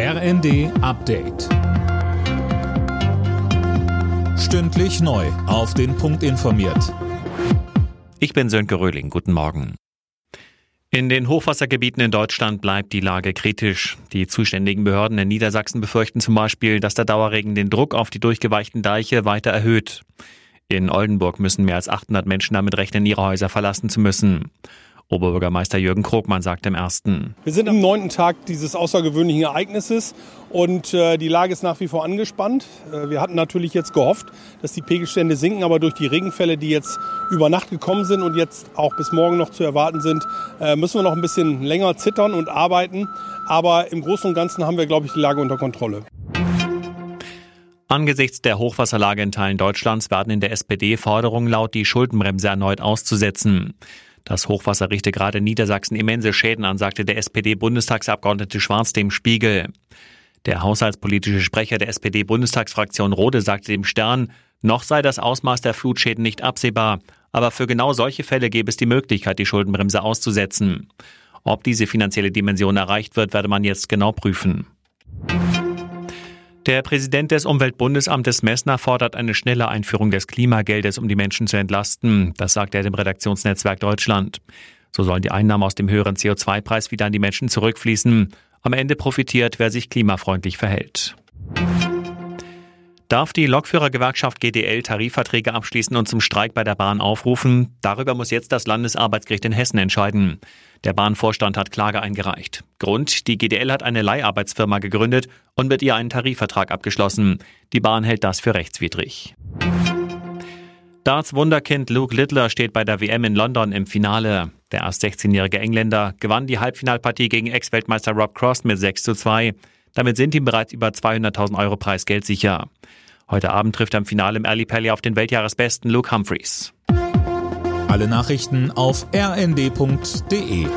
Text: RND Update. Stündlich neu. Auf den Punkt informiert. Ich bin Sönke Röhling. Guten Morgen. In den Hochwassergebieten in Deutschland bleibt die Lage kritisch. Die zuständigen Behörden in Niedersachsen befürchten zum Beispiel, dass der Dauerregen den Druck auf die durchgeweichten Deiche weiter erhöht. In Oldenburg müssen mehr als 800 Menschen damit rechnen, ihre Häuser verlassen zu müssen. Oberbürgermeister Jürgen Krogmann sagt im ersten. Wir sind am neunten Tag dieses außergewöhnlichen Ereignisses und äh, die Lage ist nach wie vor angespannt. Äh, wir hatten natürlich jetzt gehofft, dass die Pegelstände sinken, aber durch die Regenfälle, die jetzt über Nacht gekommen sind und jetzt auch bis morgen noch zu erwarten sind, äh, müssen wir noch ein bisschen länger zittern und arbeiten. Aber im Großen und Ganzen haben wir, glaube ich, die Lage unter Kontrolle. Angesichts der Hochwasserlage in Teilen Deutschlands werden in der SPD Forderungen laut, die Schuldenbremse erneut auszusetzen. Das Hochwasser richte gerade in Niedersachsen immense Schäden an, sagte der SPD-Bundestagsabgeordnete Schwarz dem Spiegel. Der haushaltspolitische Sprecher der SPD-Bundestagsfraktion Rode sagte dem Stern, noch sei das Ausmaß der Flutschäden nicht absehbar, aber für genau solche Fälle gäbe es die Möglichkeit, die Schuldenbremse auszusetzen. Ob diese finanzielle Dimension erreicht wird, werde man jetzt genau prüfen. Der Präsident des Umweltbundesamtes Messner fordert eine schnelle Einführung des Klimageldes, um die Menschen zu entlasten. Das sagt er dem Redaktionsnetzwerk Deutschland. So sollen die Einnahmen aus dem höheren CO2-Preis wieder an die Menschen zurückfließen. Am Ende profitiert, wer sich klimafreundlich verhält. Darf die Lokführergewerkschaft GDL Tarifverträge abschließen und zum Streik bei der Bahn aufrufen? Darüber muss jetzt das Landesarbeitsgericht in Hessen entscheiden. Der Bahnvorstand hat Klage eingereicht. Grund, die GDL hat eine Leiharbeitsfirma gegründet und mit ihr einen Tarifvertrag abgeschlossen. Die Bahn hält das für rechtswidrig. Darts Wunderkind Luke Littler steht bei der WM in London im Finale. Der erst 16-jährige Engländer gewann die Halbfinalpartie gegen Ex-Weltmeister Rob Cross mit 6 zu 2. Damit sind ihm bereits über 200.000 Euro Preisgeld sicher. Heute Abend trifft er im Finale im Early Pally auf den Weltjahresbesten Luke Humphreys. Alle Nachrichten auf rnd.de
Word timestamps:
RND 0.00 0.70
Update. 0.80 1.48
Stündlich 4.38 5.00
neu. 5.00 5.26
Auf 5.48 5.74
den 5.74 5.96
Punkt 5.96 6.22
informiert. 6.22 6.94
Ich 8.20 8.32
bin 8.32 8.48
Sönke 8.48 8.78
Röhling. 8.78 9.10
Guten 9.10 9.32
Morgen. 9.32 9.74
In 10.92 11.08
den 11.08 11.26
Hochwassergebieten 11.26 12.00
in 12.00 12.12
Deutschland 12.12 12.60
bleibt 12.60 12.92
die 12.92 13.00
Lage 13.00 13.32
kritisch. 13.32 13.98
Die 14.12 14.28
zuständigen 14.28 14.84
Behörden 14.84 15.18
in 15.18 15.26
Niedersachsen 15.26 15.80
befürchten 15.80 16.20
zum 16.20 16.36
Beispiel, 16.36 16.78
dass 16.78 16.94
der 16.94 17.04
Dauerregen 17.04 17.56
den 17.56 17.68
Druck 17.68 17.92
auf 17.92 18.10
die 18.10 18.20
durchgeweichten 18.20 18.82
Deiche 18.82 19.24
weiter 19.24 19.50
erhöht. 19.50 20.02
In 20.68 20.90
Oldenburg 20.90 21.40
müssen 21.40 21.64
mehr 21.64 21.74
als 21.74 21.88
800 21.88 22.24
Menschen 22.24 22.54
damit 22.54 22.76
rechnen, 22.76 23.04
ihre 23.04 23.22
Häuser 23.22 23.48
verlassen 23.48 23.88
zu 23.88 23.98
müssen. 23.98 24.52
Oberbürgermeister 25.10 25.78
Jürgen 25.78 26.02
Krogmann 26.02 26.42
sagt 26.42 26.66
im 26.66 26.74
ersten. 26.74 27.34
Wir 27.44 27.52
sind 27.54 27.66
am 27.66 27.80
neunten 27.80 28.10
Tag 28.10 28.44
dieses 28.44 28.76
außergewöhnlichen 28.76 29.42
Ereignisses 29.42 30.14
und 30.50 30.92
äh, 30.92 31.16
die 31.16 31.28
Lage 31.28 31.54
ist 31.54 31.62
nach 31.62 31.80
wie 31.80 31.88
vor 31.88 32.04
angespannt. 32.04 32.66
Äh, 32.92 33.08
wir 33.08 33.22
hatten 33.22 33.34
natürlich 33.34 33.72
jetzt 33.72 33.94
gehofft, 33.94 34.26
dass 34.60 34.74
die 34.74 34.82
Pegelstände 34.82 35.36
sinken, 35.36 35.64
aber 35.64 35.78
durch 35.78 35.94
die 35.94 36.06
Regenfälle, 36.06 36.58
die 36.58 36.68
jetzt 36.68 36.98
über 37.30 37.48
Nacht 37.48 37.70
gekommen 37.70 38.04
sind 38.04 38.22
und 38.22 38.36
jetzt 38.36 38.70
auch 38.76 38.94
bis 38.98 39.10
morgen 39.10 39.38
noch 39.38 39.48
zu 39.48 39.64
erwarten 39.64 40.02
sind, 40.02 40.22
äh, 40.60 40.76
müssen 40.76 40.98
wir 40.98 41.02
noch 41.04 41.12
ein 41.12 41.22
bisschen 41.22 41.62
länger 41.62 41.96
zittern 41.96 42.34
und 42.34 42.50
arbeiten. 42.50 43.08
Aber 43.46 43.90
im 43.90 44.02
Großen 44.02 44.28
und 44.28 44.34
Ganzen 44.34 44.66
haben 44.66 44.76
wir, 44.76 44.84
glaube 44.84 45.06
ich, 45.06 45.12
die 45.14 45.20
Lage 45.20 45.40
unter 45.40 45.56
Kontrolle. 45.56 46.04
Angesichts 47.90 48.42
der 48.42 48.58
Hochwasserlage 48.58 49.22
in 49.22 49.32
Teilen 49.32 49.56
Deutschlands 49.56 50.10
werden 50.10 50.30
in 50.30 50.40
der 50.40 50.52
SPD 50.52 50.98
Forderungen 50.98 51.48
laut, 51.48 51.72
die 51.72 51.86
Schuldenbremse 51.86 52.48
erneut 52.48 52.82
auszusetzen. 52.82 53.72
Das 54.28 54.46
Hochwasser 54.46 54.90
richte 54.90 55.10
gerade 55.10 55.38
in 55.38 55.44
Niedersachsen 55.44 55.96
immense 55.96 56.34
Schäden 56.34 56.66
an, 56.66 56.76
sagte 56.76 57.06
der 57.06 57.16
SPD-Bundestagsabgeordnete 57.16 58.60
Schwarz 58.60 58.92
dem 58.92 59.10
Spiegel. 59.10 59.70
Der 60.44 60.60
haushaltspolitische 60.60 61.40
Sprecher 61.40 61.78
der 61.78 61.88
SPD-Bundestagsfraktion 61.88 63.14
Rode 63.14 63.40
sagte 63.40 63.72
dem 63.72 63.84
Stern, 63.84 64.30
noch 64.60 64.82
sei 64.82 65.00
das 65.00 65.18
Ausmaß 65.18 65.62
der 65.62 65.72
Flutschäden 65.72 66.22
nicht 66.22 66.42
absehbar, 66.42 66.98
aber 67.32 67.50
für 67.50 67.66
genau 67.66 67.94
solche 67.94 68.22
Fälle 68.22 68.50
gäbe 68.50 68.68
es 68.68 68.76
die 68.76 68.84
Möglichkeit, 68.84 69.38
die 69.38 69.46
Schuldenbremse 69.46 70.02
auszusetzen. 70.02 70.90
Ob 71.44 71.64
diese 71.64 71.86
finanzielle 71.86 72.30
Dimension 72.30 72.76
erreicht 72.76 73.16
wird, 73.16 73.32
werde 73.32 73.48
man 73.48 73.64
jetzt 73.64 73.88
genau 73.88 74.12
prüfen. 74.12 74.66
Der 76.68 76.82
Präsident 76.82 77.30
des 77.30 77.46
Umweltbundesamtes 77.46 78.42
Messner 78.42 78.76
fordert 78.76 79.16
eine 79.16 79.32
schnelle 79.32 79.68
Einführung 79.68 80.10
des 80.10 80.26
Klimageldes, 80.26 80.98
um 80.98 81.08
die 81.08 81.16
Menschen 81.16 81.46
zu 81.46 81.56
entlasten. 81.56 82.34
Das 82.36 82.52
sagt 82.52 82.74
er 82.74 82.82
dem 82.82 82.92
Redaktionsnetzwerk 82.92 83.80
Deutschland. 83.80 84.42
So 84.94 85.02
sollen 85.02 85.22
die 85.22 85.30
Einnahmen 85.30 85.62
aus 85.62 85.74
dem 85.74 85.88
höheren 85.88 86.16
CO2-Preis 86.16 86.90
wieder 86.90 87.06
an 87.06 87.12
die 87.12 87.20
Menschen 87.20 87.48
zurückfließen. 87.48 88.34
Am 88.60 88.72
Ende 88.74 88.96
profitiert, 88.96 89.58
wer 89.58 89.70
sich 89.70 89.88
klimafreundlich 89.88 90.58
verhält. 90.58 91.16
Darf 93.08 93.32
die 93.32 93.46
Lokführergewerkschaft 93.46 94.38
GDL 94.38 94.82
Tarifverträge 94.82 95.54
abschließen 95.54 95.96
und 95.96 96.06
zum 96.06 96.20
Streik 96.20 96.52
bei 96.52 96.62
der 96.62 96.74
Bahn 96.74 97.00
aufrufen? 97.00 97.74
Darüber 97.80 98.14
muss 98.14 98.30
jetzt 98.30 98.52
das 98.52 98.66
Landesarbeitsgericht 98.66 99.46
in 99.46 99.52
Hessen 99.52 99.78
entscheiden. 99.78 100.38
Der 100.84 100.92
Bahnvorstand 100.92 101.56
hat 101.56 101.70
Klage 101.70 102.02
eingereicht. 102.02 102.64
Grund, 102.78 103.26
die 103.26 103.38
GDL 103.38 103.72
hat 103.72 103.82
eine 103.82 104.02
Leiharbeitsfirma 104.02 104.78
gegründet 104.78 105.26
und 105.54 105.68
mit 105.68 105.80
ihr 105.80 105.94
einen 105.94 106.10
Tarifvertrag 106.10 106.70
abgeschlossen. 106.70 107.38
Die 107.72 107.80
Bahn 107.80 108.04
hält 108.04 108.24
das 108.24 108.40
für 108.40 108.52
rechtswidrig. 108.52 109.34
Darts 111.02 111.32
Wunderkind 111.32 111.88
Luke 111.88 112.14
Littler 112.14 112.50
steht 112.50 112.74
bei 112.74 112.84
der 112.84 113.00
WM 113.00 113.24
in 113.24 113.34
London 113.34 113.72
im 113.72 113.86
Finale. 113.86 114.50
Der 114.70 114.80
erst 114.80 115.02
16-jährige 115.02 115.58
Engländer 115.60 116.14
gewann 116.20 116.46
die 116.46 116.58
Halbfinalpartie 116.58 117.30
gegen 117.30 117.46
Ex-Weltmeister 117.46 118.12
Rob 118.12 118.34
Cross 118.34 118.64
mit 118.64 118.78
6 118.78 119.02
zu 119.02 119.14
2. 119.14 119.54
Damit 119.98 120.16
sind 120.16 120.32
ihm 120.36 120.44
bereits 120.44 120.72
über 120.72 120.90
200.000 120.90 121.58
Euro 121.58 121.76
Preisgeld 121.76 122.24
sicher. 122.24 122.68
Heute 123.28 123.50
Abend 123.50 123.74
trifft 123.74 123.94
er 123.94 123.98
im 123.98 124.06
Finale 124.06 124.36
im 124.36 124.44
Early 124.44 124.64
Pally 124.64 124.92
auf 124.92 125.00
den 125.00 125.16
Weltjahresbesten 125.16 125.90
Luke 125.90 126.12
Humphreys. 126.12 126.72
Alle 127.88 128.06
Nachrichten 128.06 128.70
auf 128.70 129.08
rnd.de 129.12 130.68